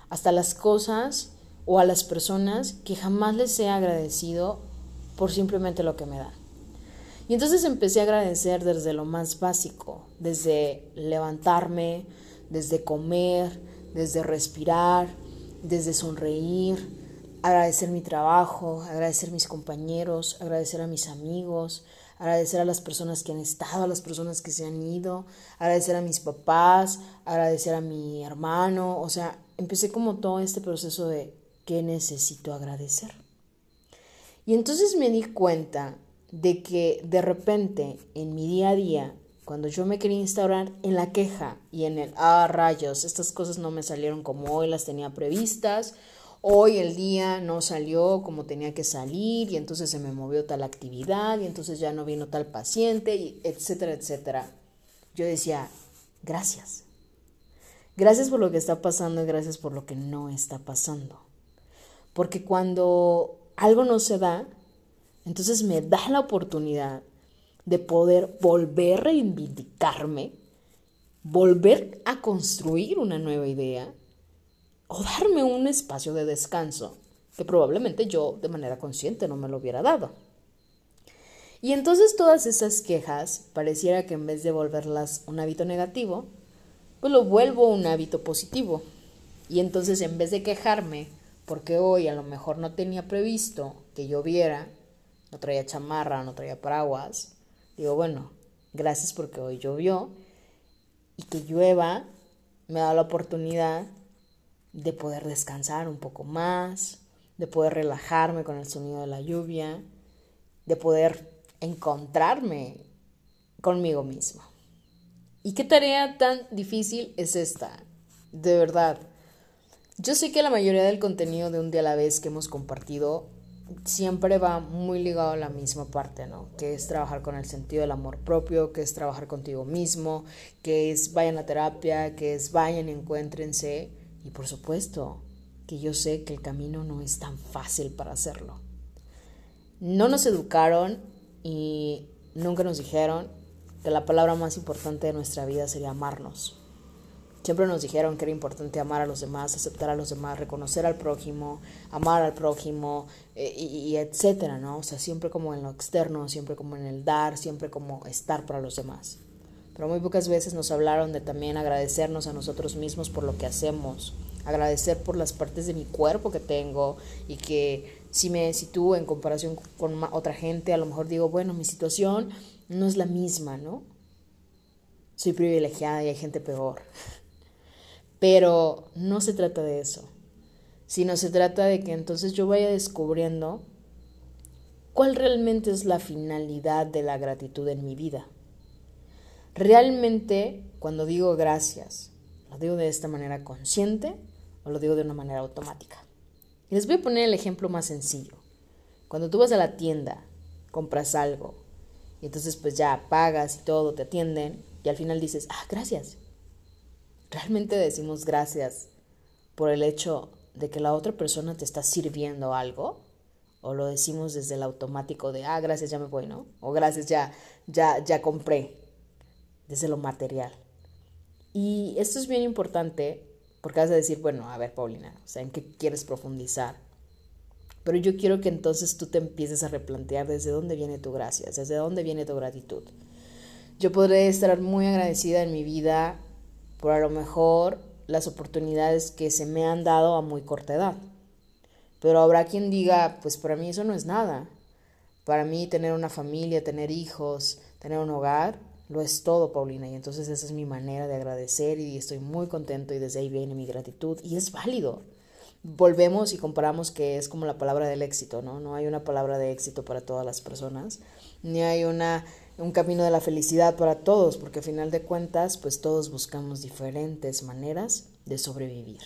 hasta 0.10 0.32
las 0.32 0.56
cosas 0.56 1.34
o 1.68 1.78
a 1.78 1.86
las 1.86 2.04
personas 2.04 2.74
que 2.84 2.96
jamás 2.96 3.36
les 3.36 3.60
he 3.60 3.70
agradecido 3.70 4.66
por 5.18 5.32
simplemente 5.32 5.84
lo 5.84 5.98
que 5.98 6.06
me 6.06 6.18
dan. 6.18 6.32
Y 7.28 7.34
entonces 7.34 7.66
empecé 7.66 8.00
a 8.00 8.04
agradecer 8.04 8.64
desde 8.64 8.94
lo 8.94 9.04
más 9.04 9.42
básico, 9.42 10.04
desde 10.20 10.90
levantarme, 10.96 12.06
desde 12.50 12.86
comer, 12.86 13.60
desde 13.94 14.24
respirar, 14.24 15.10
desde 15.62 15.94
sonreír, 15.94 16.78
agradecer 17.42 17.90
mi 17.90 18.00
trabajo, 18.02 18.82
agradecer 18.84 19.32
mis 19.32 19.48
compañeros, 19.48 20.38
agradecer 20.40 20.80
a 20.80 20.88
mis 20.88 21.08
amigos, 21.10 21.84
agradecer 22.18 22.62
a 22.62 22.66
las 22.66 22.80
personas 22.80 23.24
que 23.24 23.34
han 23.34 23.40
estado, 23.40 23.84
a 23.84 23.88
las 23.88 24.02
personas 24.02 24.42
que 24.42 24.52
se 24.52 24.66
han 24.66 24.82
ido, 24.82 25.26
agradecer 25.60 25.98
a 25.98 26.02
mis 26.02 26.22
papás, 26.22 27.00
agradecer 27.26 27.74
a 27.74 27.82
mi 27.82 28.24
hermano, 28.24 29.02
o 29.02 29.10
sea, 29.10 29.38
empecé 29.58 29.92
como 29.92 30.16
todo 30.16 30.40
este 30.40 30.62
proceso 30.62 31.10
de 31.10 31.34
qué 31.66 31.84
necesito 31.84 32.54
agradecer. 32.54 33.27
Y 34.48 34.54
entonces 34.54 34.96
me 34.96 35.10
di 35.10 35.24
cuenta 35.24 35.98
de 36.32 36.64
que 36.64 37.02
de 37.04 37.22
repente 37.22 37.98
en 38.16 38.34
mi 38.34 38.48
día 38.48 38.70
a 38.70 38.76
día, 38.76 39.14
cuando 39.44 39.68
yo 39.68 39.86
me 39.86 40.00
quería 40.00 40.20
instaurar 40.20 40.72
en 40.84 40.96
la 40.96 41.12
queja 41.12 41.58
y 41.70 41.84
en 41.84 42.00
el, 42.00 42.14
ah, 42.16 42.48
rayos, 42.50 43.04
estas 43.04 43.34
cosas 43.34 43.58
no 43.58 43.72
me 43.72 43.84
salieron 43.84 44.24
como 44.24 44.54
hoy 44.54 44.70
las 44.70 44.86
tenía 44.86 45.10
previstas, 45.10 45.96
hoy 46.40 46.78
el 46.78 46.96
día 46.96 47.42
no 47.42 47.62
salió 47.62 48.22
como 48.24 48.46
tenía 48.46 48.74
que 48.74 48.86
salir 48.86 49.52
y 49.52 49.58
entonces 49.58 49.90
se 49.90 50.00
me 50.00 50.14
movió 50.14 50.46
tal 50.46 50.64
actividad 50.64 51.38
y 51.42 51.46
entonces 51.46 51.78
ya 51.80 51.92
no 51.92 52.06
vino 52.06 52.28
tal 52.28 52.46
paciente, 52.46 53.18
y 53.18 53.42
etcétera, 53.44 53.92
etcétera. 53.92 54.50
Yo 55.14 55.26
decía, 55.26 55.70
gracias. 56.24 56.86
Gracias 57.98 58.30
por 58.30 58.40
lo 58.40 58.50
que 58.50 58.58
está 58.58 58.82
pasando 58.82 59.22
y 59.22 59.26
gracias 59.26 59.58
por 59.58 59.74
lo 59.74 59.86
que 59.86 59.98
no 59.98 60.30
está 60.30 60.58
pasando. 60.58 61.20
Porque 62.14 62.46
cuando 62.46 63.37
algo 63.58 63.84
no 63.84 64.00
se 64.00 64.18
da, 64.18 64.48
entonces 65.26 65.64
me 65.64 65.82
da 65.82 66.08
la 66.10 66.22
oportunidad 66.22 67.04
de 67.66 67.80
poder 67.80 68.38
volver 68.40 69.00
a 69.00 69.04
reivindicarme, 69.04 70.32
volver 71.24 72.02
a 72.06 72.22
construir 72.22 72.98
una 72.98 73.20
nueva 73.20 73.48
idea 73.48 73.94
o 74.88 75.04
darme 75.04 75.44
un 75.44 75.68
espacio 75.68 76.14
de 76.14 76.24
descanso 76.24 76.98
que 77.36 77.44
probablemente 77.44 78.08
yo 78.08 78.40
de 78.42 78.48
manera 78.48 78.80
consciente 78.80 79.28
no 79.28 79.36
me 79.36 79.50
lo 79.50 79.58
hubiera 79.58 79.82
dado. 79.82 80.12
Y 81.62 81.74
entonces 81.74 82.16
todas 82.16 82.46
esas 82.46 82.82
quejas 82.82 83.48
pareciera 83.54 84.06
que 84.06 84.14
en 84.14 84.28
vez 84.28 84.44
de 84.44 84.52
volverlas 84.52 85.24
un 85.26 85.40
hábito 85.40 85.66
negativo, 85.66 86.28
pues 87.00 87.12
lo 87.12 87.26
vuelvo 87.26 87.68
un 87.70 87.86
hábito 87.86 88.24
positivo. 88.24 88.84
Y 89.50 89.60
entonces 89.60 90.02
en 90.02 90.18
vez 90.18 90.32
de 90.32 90.44
quejarme 90.44 91.10
porque 91.48 91.80
hoy 91.80 92.10
a 92.10 92.14
lo 92.14 92.24
mejor 92.24 92.58
no 92.58 92.74
tenía 92.74 93.08
previsto 93.08 93.74
que 93.96 94.10
lloviera, 94.10 94.68
no 95.32 95.40
traía 95.40 95.66
chamarra, 95.66 96.22
no 96.24 96.36
traía 96.36 96.60
paraguas. 96.60 97.38
Digo, 97.78 97.96
bueno, 97.96 98.32
gracias 98.74 99.14
porque 99.14 99.40
hoy 99.40 99.58
llovió 99.58 100.10
y 101.16 101.24
que 101.24 101.46
llueva 101.46 102.04
me 102.68 102.82
da 102.82 102.94
la 102.94 103.04
oportunidad 103.04 103.86
de 104.74 104.92
poder 104.92 105.24
descansar 105.24 105.88
un 105.88 105.96
poco 105.96 106.26
más, 106.26 107.00
de 107.38 107.48
poder 107.48 107.76
relajarme 107.76 108.44
con 108.44 108.58
el 108.58 108.66
sonido 108.66 109.00
de 109.00 109.08
la 109.08 109.22
lluvia, 109.22 109.82
de 110.66 110.76
poder 110.76 111.32
encontrarme 111.62 112.76
conmigo 113.62 114.04
mismo. 114.04 114.42
¿Y 115.44 115.54
qué 115.54 115.64
tarea 115.64 116.18
tan 116.18 116.42
difícil 116.52 117.14
es 117.16 117.38
esta? 117.38 117.72
De 118.34 118.58
verdad. 118.58 119.00
Yo 120.00 120.14
sé 120.14 120.32
que 120.32 120.44
la 120.44 120.52
mayoría 120.52 120.84
del 120.84 121.00
contenido 121.00 121.50
de 121.50 121.60
un 121.60 121.72
día 121.72 121.80
a 121.80 121.84
la 121.84 121.96
vez 121.96 122.20
que 122.20 122.28
hemos 122.28 122.48
compartido 122.48 123.30
siempre 123.84 124.38
va 124.38 124.60
muy 124.60 125.02
ligado 125.02 125.32
a 125.32 125.38
la 125.38 125.50
misma 125.50 125.86
parte, 125.86 126.28
¿no? 126.28 126.50
Que 126.56 126.76
es 126.76 126.86
trabajar 126.86 127.24
con 127.24 127.34
el 127.36 127.46
sentido 127.46 127.82
del 127.82 127.90
amor 127.90 128.20
propio, 128.20 128.72
que 128.74 128.84
es 128.84 128.94
trabajar 128.94 129.26
contigo 129.26 129.66
mismo, 129.66 130.24
que 130.62 130.92
es 130.92 131.14
vayan 131.14 131.40
a 131.40 131.48
terapia, 131.48 132.16
que 132.16 132.36
es 132.36 132.52
vayan 132.52 132.90
encuéntrense. 132.90 133.90
Y 134.24 134.30
por 134.30 134.46
supuesto 134.46 135.24
que 135.66 135.80
yo 135.80 135.96
sé 135.96 136.24
que 136.24 136.34
el 136.34 136.44
camino 136.44 136.84
no 136.84 137.02
es 137.02 137.18
tan 137.18 137.36
fácil 137.40 137.92
para 137.92 138.12
hacerlo. 138.12 138.60
No 139.80 140.10
nos 140.10 140.28
educaron 140.28 141.00
y 141.42 142.06
nunca 142.36 142.64
nos 142.64 142.78
dijeron 142.78 143.30
que 143.84 143.90
la 143.90 144.06
palabra 144.06 144.36
más 144.36 144.58
importante 144.58 145.08
de 145.08 145.14
nuestra 145.14 145.48
vida 145.48 145.68
sería 145.68 145.90
amarnos. 145.90 146.67
Siempre 147.48 147.66
nos 147.66 147.82
dijeron 147.82 148.18
que 148.18 148.26
era 148.26 148.32
importante 148.34 148.78
amar 148.78 149.02
a 149.02 149.06
los 149.06 149.22
demás, 149.22 149.56
aceptar 149.56 149.90
a 149.90 149.96
los 149.96 150.10
demás, 150.10 150.38
reconocer 150.38 150.86
al 150.86 150.98
prójimo, 150.98 151.62
amar 151.92 152.22
al 152.22 152.34
prójimo, 152.34 153.08
eh, 153.36 153.54
y, 153.56 153.96
etcétera, 153.96 154.58
¿no? 154.58 154.80
O 154.80 154.84
sea, 154.84 155.00
siempre 155.00 155.30
como 155.30 155.54
en 155.54 155.64
lo 155.64 155.70
externo, 155.72 156.28
siempre 156.28 156.58
como 156.58 156.76
en 156.76 156.86
el 156.86 157.06
dar, 157.06 157.38
siempre 157.38 157.70
como 157.70 158.06
estar 158.06 158.46
para 158.46 158.60
los 158.60 158.76
demás. 158.76 159.20
Pero 159.74 159.88
muy 159.88 160.02
pocas 160.02 160.28
veces 160.28 160.56
nos 160.56 160.72
hablaron 160.72 161.14
de 161.14 161.22
también 161.22 161.56
agradecernos 161.56 162.28
a 162.28 162.34
nosotros 162.34 162.76
mismos 162.76 163.10
por 163.10 163.24
lo 163.24 163.38
que 163.38 163.46
hacemos, 163.46 164.14
agradecer 164.44 165.02
por 165.02 165.16
las 165.16 165.32
partes 165.32 165.68
de 165.68 165.74
mi 165.74 165.86
cuerpo 165.86 166.32
que 166.32 166.42
tengo 166.42 166.98
y 167.30 167.38
que 167.38 167.96
Si 168.12 168.30
me 168.30 168.54
sitúo 168.54 168.98
en 168.98 169.06
comparación 169.06 169.58
con 169.78 170.04
otra 170.12 170.34
gente, 170.34 170.74
a 170.74 170.78
lo 170.78 170.86
mejor 170.86 171.08
digo, 171.08 171.30
bueno, 171.30 171.54
mi 171.54 171.64
situación 171.64 172.32
no 172.68 172.88
es 172.88 172.98
la 172.98 173.06
misma, 173.06 173.56
¿no? 173.56 173.84
Soy 175.16 175.34
privilegiada 175.34 176.04
y 176.04 176.10
hay 176.10 176.16
gente 176.16 176.40
peor. 176.40 176.82
Pero 178.20 178.86
no 178.96 179.22
se 179.22 179.34
trata 179.34 179.62
de 179.62 179.80
eso, 179.80 180.10
sino 180.88 181.18
se 181.18 181.30
trata 181.30 181.66
de 181.66 181.82
que 181.82 181.94
entonces 181.94 182.34
yo 182.34 182.48
vaya 182.48 182.70
descubriendo 182.70 183.62
cuál 184.94 185.16
realmente 185.16 185.70
es 185.70 185.86
la 185.86 186.00
finalidad 186.00 186.88
de 186.88 187.04
la 187.04 187.18
gratitud 187.18 187.68
en 187.68 187.86
mi 187.86 187.96
vida. 187.96 188.28
Realmente, 189.54 190.64
cuando 190.80 191.06
digo 191.06 191.36
gracias, 191.36 192.12
¿lo 192.50 192.58
digo 192.58 192.76
de 192.76 192.88
esta 192.88 193.08
manera 193.08 193.44
consciente 193.44 194.16
o 194.64 194.72
lo 194.72 194.80
digo 194.80 194.96
de 194.96 195.04
una 195.04 195.14
manera 195.14 195.40
automática? 195.40 196.04
Y 196.70 196.76
les 196.76 196.88
voy 196.88 196.96
a 196.96 197.02
poner 197.02 197.26
el 197.26 197.34
ejemplo 197.34 197.70
más 197.70 197.86
sencillo. 197.86 198.34
Cuando 199.08 199.30
tú 199.30 199.38
vas 199.38 199.52
a 199.52 199.58
la 199.58 199.78
tienda, 199.78 200.26
compras 200.72 201.16
algo, 201.16 201.56
y 202.22 202.26
entonces 202.26 202.56
pues 202.56 202.76
ya 202.76 203.06
pagas 203.10 203.58
y 203.58 203.66
todo, 203.66 203.94
te 203.94 204.04
atienden, 204.04 204.64
y 204.84 204.90
al 204.90 204.96
final 204.96 205.20
dices, 205.20 205.48
ah, 205.50 205.66
gracias. 205.70 206.18
Realmente 207.30 207.76
decimos 207.76 208.26
gracias 208.26 208.88
por 209.56 209.70
el 209.70 209.84
hecho 209.84 210.30
de 210.54 210.70
que 210.70 210.80
la 210.80 210.94
otra 210.94 211.12
persona 211.12 211.56
te 211.56 211.66
está 211.66 211.84
sirviendo 211.84 212.54
algo 212.54 213.00
o 213.62 213.74
lo 213.74 213.86
decimos 213.86 214.34
desde 214.34 214.56
el 214.56 214.64
automático 214.64 215.32
de, 215.32 215.44
ah, 215.44 215.60
gracias, 215.60 215.90
ya 215.90 216.00
me 216.00 216.06
voy, 216.06 216.26
¿no? 216.26 216.46
O 216.62 216.72
gracias, 216.72 217.08
ya, 217.08 217.34
ya, 217.68 218.04
ya 218.04 218.22
compré, 218.22 218.78
desde 219.68 219.88
lo 219.88 219.98
material. 219.98 220.54
Y 221.54 221.96
esto 221.98 222.20
es 222.20 222.28
bien 222.28 222.44
importante 222.44 223.24
porque 223.62 223.80
vas 223.80 223.90
a 223.90 223.96
decir, 223.96 224.20
bueno, 224.22 224.50
a 224.50 224.58
ver, 224.58 224.74
Paulina, 224.74 225.14
o 225.26 225.28
sea, 225.28 225.42
¿en 225.42 225.50
qué 225.50 225.66
quieres 225.66 226.06
profundizar? 226.06 226.76
Pero 227.84 227.98
yo 227.98 228.16
quiero 228.16 228.42
que 228.42 228.50
entonces 228.50 228.98
tú 228.98 229.08
te 229.08 229.18
empieces 229.18 229.64
a 229.64 229.70
replantear 229.70 230.28
desde 230.28 230.52
dónde 230.52 230.76
viene 230.76 231.00
tu 231.00 231.12
gracia, 231.12 231.48
desde 231.48 231.76
dónde 231.76 232.04
viene 232.04 232.26
tu 232.26 232.36
gratitud. 232.36 232.84
Yo 233.80 233.92
podré 233.92 234.28
estar 234.28 234.60
muy 234.62 234.86
agradecida 234.86 235.42
en 235.42 235.52
mi 235.52 235.64
vida 235.64 236.20
por 236.80 236.92
a 236.92 237.00
lo 237.00 237.10
mejor 237.10 237.80
las 238.08 238.28
oportunidades 238.28 239.12
que 239.12 239.32
se 239.32 239.46
me 239.46 239.66
han 239.66 239.84
dado 239.84 240.16
a 240.16 240.22
muy 240.22 240.42
corta 240.42 240.76
edad. 240.76 240.96
Pero 242.00 242.20
habrá 242.20 242.46
quien 242.46 242.70
diga, 242.70 243.18
pues 243.22 243.38
para 243.38 243.56
mí 243.56 243.70
eso 243.70 243.84
no 243.84 243.94
es 243.94 244.06
nada. 244.06 244.48
Para 245.26 245.44
mí 245.44 245.68
tener 245.68 245.94
una 245.94 246.10
familia, 246.10 246.64
tener 246.64 246.92
hijos, 246.92 247.60
tener 247.80 248.00
un 248.00 248.10
hogar, 248.10 248.60
lo 248.90 249.02
es 249.02 249.24
todo, 249.24 249.52
Paulina. 249.52 249.88
Y 249.88 249.96
entonces 249.96 250.30
esa 250.30 250.46
es 250.46 250.52
mi 250.52 250.66
manera 250.66 251.08
de 251.08 251.16
agradecer 251.16 251.80
y 251.80 251.98
estoy 251.98 252.20
muy 252.20 252.48
contento 252.48 252.94
y 252.94 253.00
desde 253.00 253.20
ahí 253.20 253.30
viene 253.30 253.56
mi 253.56 253.66
gratitud. 253.66 254.20
Y 254.24 254.38
es 254.38 254.52
válido. 254.52 255.02
Volvemos 255.64 256.34
y 256.34 256.38
comparamos 256.38 256.92
que 256.92 257.18
es 257.18 257.28
como 257.28 257.46
la 257.46 257.58
palabra 257.58 257.90
del 257.90 258.04
éxito, 258.04 258.42
¿no? 258.42 258.60
No 258.60 258.76
hay 258.76 258.88
una 258.88 259.04
palabra 259.04 259.38
de 259.38 259.52
éxito 259.52 259.84
para 259.84 260.02
todas 260.02 260.26
las 260.26 260.40
personas, 260.40 261.00
ni 261.44 261.62
hay 261.62 261.84
una, 261.84 262.24
un 262.58 262.72
camino 262.72 263.04
de 263.04 263.12
la 263.12 263.22
felicidad 263.22 263.76
para 263.76 264.00
todos, 264.00 264.38
porque 264.38 264.60
al 264.60 264.66
final 264.66 264.92
de 264.92 265.02
cuentas, 265.02 265.58
pues 265.58 265.80
todos 265.80 266.10
buscamos 266.10 266.62
diferentes 266.62 267.44
maneras 267.44 268.06
de 268.26 268.38
sobrevivir, 268.38 269.02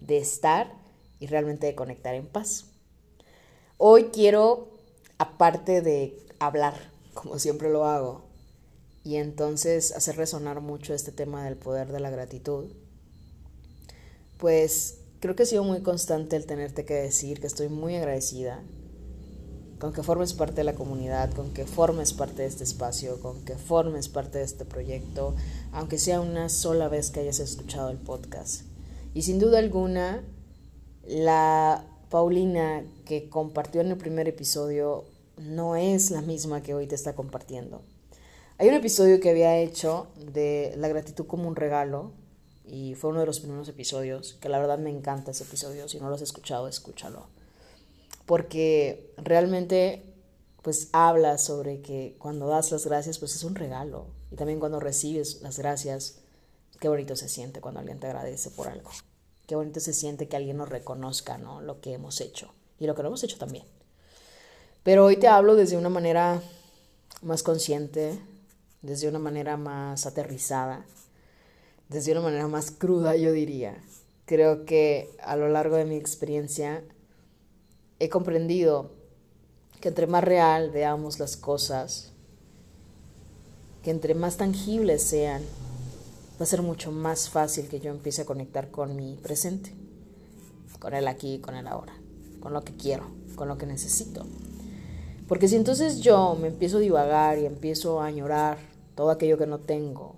de 0.00 0.18
estar 0.18 0.72
y 1.18 1.26
realmente 1.26 1.66
de 1.66 1.74
conectar 1.74 2.14
en 2.14 2.26
paz. 2.26 2.66
Hoy 3.78 4.10
quiero, 4.12 4.68
aparte 5.18 5.82
de 5.82 6.24
hablar, 6.38 6.74
como 7.14 7.38
siempre 7.38 7.68
lo 7.68 7.84
hago, 7.84 8.22
y 9.04 9.16
entonces 9.16 9.90
hacer 9.92 10.16
resonar 10.16 10.60
mucho 10.60 10.94
este 10.94 11.10
tema 11.10 11.44
del 11.44 11.56
poder 11.56 11.90
de 11.90 11.98
la 11.98 12.10
gratitud, 12.10 12.70
pues 14.38 14.98
creo 15.18 15.34
que 15.34 15.42
ha 15.42 15.46
sido 15.46 15.64
muy 15.64 15.82
constante 15.82 16.36
el 16.36 16.46
tenerte 16.46 16.84
que 16.84 16.94
decir 16.94 17.40
que 17.40 17.48
estoy 17.48 17.68
muy 17.68 17.96
agradecida 17.96 18.62
con 19.82 19.92
que 19.92 20.04
formes 20.04 20.32
parte 20.32 20.54
de 20.54 20.62
la 20.64 20.76
comunidad, 20.76 21.32
con 21.32 21.52
que 21.52 21.66
formes 21.66 22.12
parte 22.12 22.42
de 22.42 22.46
este 22.46 22.62
espacio, 22.62 23.20
con 23.20 23.44
que 23.44 23.56
formes 23.56 24.08
parte 24.08 24.38
de 24.38 24.44
este 24.44 24.64
proyecto, 24.64 25.34
aunque 25.72 25.98
sea 25.98 26.20
una 26.20 26.48
sola 26.50 26.86
vez 26.86 27.10
que 27.10 27.18
hayas 27.18 27.40
escuchado 27.40 27.90
el 27.90 27.96
podcast. 27.96 28.62
Y 29.12 29.22
sin 29.22 29.40
duda 29.40 29.58
alguna, 29.58 30.22
la 31.04 31.84
Paulina 32.10 32.84
que 33.04 33.28
compartió 33.28 33.80
en 33.80 33.88
el 33.88 33.96
primer 33.96 34.28
episodio 34.28 35.02
no 35.36 35.74
es 35.74 36.12
la 36.12 36.22
misma 36.22 36.62
que 36.62 36.74
hoy 36.74 36.86
te 36.86 36.94
está 36.94 37.16
compartiendo. 37.16 37.82
Hay 38.58 38.68
un 38.68 38.74
episodio 38.74 39.18
que 39.18 39.30
había 39.30 39.58
hecho 39.58 40.06
de 40.32 40.74
la 40.76 40.86
gratitud 40.86 41.26
como 41.26 41.48
un 41.48 41.56
regalo 41.56 42.12
y 42.64 42.94
fue 42.94 43.10
uno 43.10 43.18
de 43.18 43.26
los 43.26 43.40
primeros 43.40 43.68
episodios 43.68 44.34
que 44.34 44.48
la 44.48 44.60
verdad 44.60 44.78
me 44.78 44.90
encanta 44.90 45.32
ese 45.32 45.42
episodio. 45.42 45.88
Si 45.88 45.98
no 45.98 46.08
lo 46.08 46.14
has 46.14 46.22
escuchado, 46.22 46.68
escúchalo. 46.68 47.41
Porque 48.26 49.12
realmente 49.16 50.12
pues 50.62 50.88
habla 50.92 51.38
sobre 51.38 51.80
que 51.80 52.14
cuando 52.18 52.46
das 52.46 52.70
las 52.70 52.86
gracias 52.86 53.18
pues 53.18 53.34
es 53.34 53.42
un 53.42 53.56
regalo 53.56 54.06
y 54.30 54.36
también 54.36 54.60
cuando 54.60 54.78
recibes 54.78 55.42
las 55.42 55.58
gracias 55.58 56.20
qué 56.78 56.88
bonito 56.88 57.16
se 57.16 57.28
siente 57.28 57.60
cuando 57.60 57.80
alguien 57.80 57.98
te 57.98 58.06
agradece 58.06 58.50
por 58.50 58.68
algo. 58.68 58.90
Qué 59.46 59.56
bonito 59.56 59.80
se 59.80 59.92
siente 59.92 60.28
que 60.28 60.36
alguien 60.36 60.56
nos 60.56 60.68
reconozca, 60.68 61.36
¿no? 61.36 61.60
Lo 61.60 61.80
que 61.80 61.92
hemos 61.92 62.20
hecho 62.20 62.52
y 62.78 62.86
lo 62.86 62.94
que 62.94 63.02
no 63.02 63.08
hemos 63.08 63.22
hecho 63.24 63.38
también. 63.38 63.64
Pero 64.82 65.04
hoy 65.04 65.16
te 65.16 65.28
hablo 65.28 65.54
desde 65.54 65.76
una 65.76 65.88
manera 65.88 66.42
más 67.22 67.42
consciente, 67.42 68.18
desde 68.82 69.08
una 69.08 69.20
manera 69.20 69.56
más 69.56 70.06
aterrizada, 70.06 70.84
desde 71.88 72.12
una 72.12 72.22
manera 72.22 72.48
más 72.48 72.70
cruda, 72.70 73.14
yo 73.14 73.32
diría. 73.32 73.76
Creo 74.26 74.64
que 74.64 75.10
a 75.22 75.36
lo 75.36 75.48
largo 75.48 75.76
de 75.76 75.84
mi 75.84 75.96
experiencia 75.96 76.82
he 78.02 78.08
comprendido 78.08 78.90
que 79.80 79.86
entre 79.86 80.08
más 80.08 80.24
real 80.24 80.72
veamos 80.72 81.20
las 81.20 81.36
cosas, 81.36 82.10
que 83.84 83.92
entre 83.92 84.16
más 84.16 84.38
tangibles 84.38 85.04
sean, 85.04 85.40
va 86.40 86.42
a 86.42 86.46
ser 86.46 86.62
mucho 86.62 86.90
más 86.90 87.30
fácil 87.30 87.68
que 87.68 87.78
yo 87.78 87.92
empiece 87.92 88.22
a 88.22 88.24
conectar 88.24 88.72
con 88.72 88.96
mi 88.96 89.14
presente, 89.22 89.72
con 90.80 90.94
el 90.94 91.06
aquí, 91.06 91.38
con 91.38 91.54
el 91.54 91.68
ahora, 91.68 91.94
con 92.40 92.52
lo 92.52 92.64
que 92.64 92.74
quiero, 92.76 93.06
con 93.36 93.46
lo 93.46 93.56
que 93.56 93.66
necesito. 93.66 94.26
Porque 95.28 95.46
si 95.46 95.54
entonces 95.54 96.00
yo 96.00 96.34
me 96.34 96.48
empiezo 96.48 96.78
a 96.78 96.80
divagar 96.80 97.38
y 97.38 97.46
empiezo 97.46 98.00
a 98.00 98.06
añorar 98.06 98.58
todo 98.96 99.10
aquello 99.10 99.38
que 99.38 99.46
no 99.46 99.60
tengo, 99.60 100.16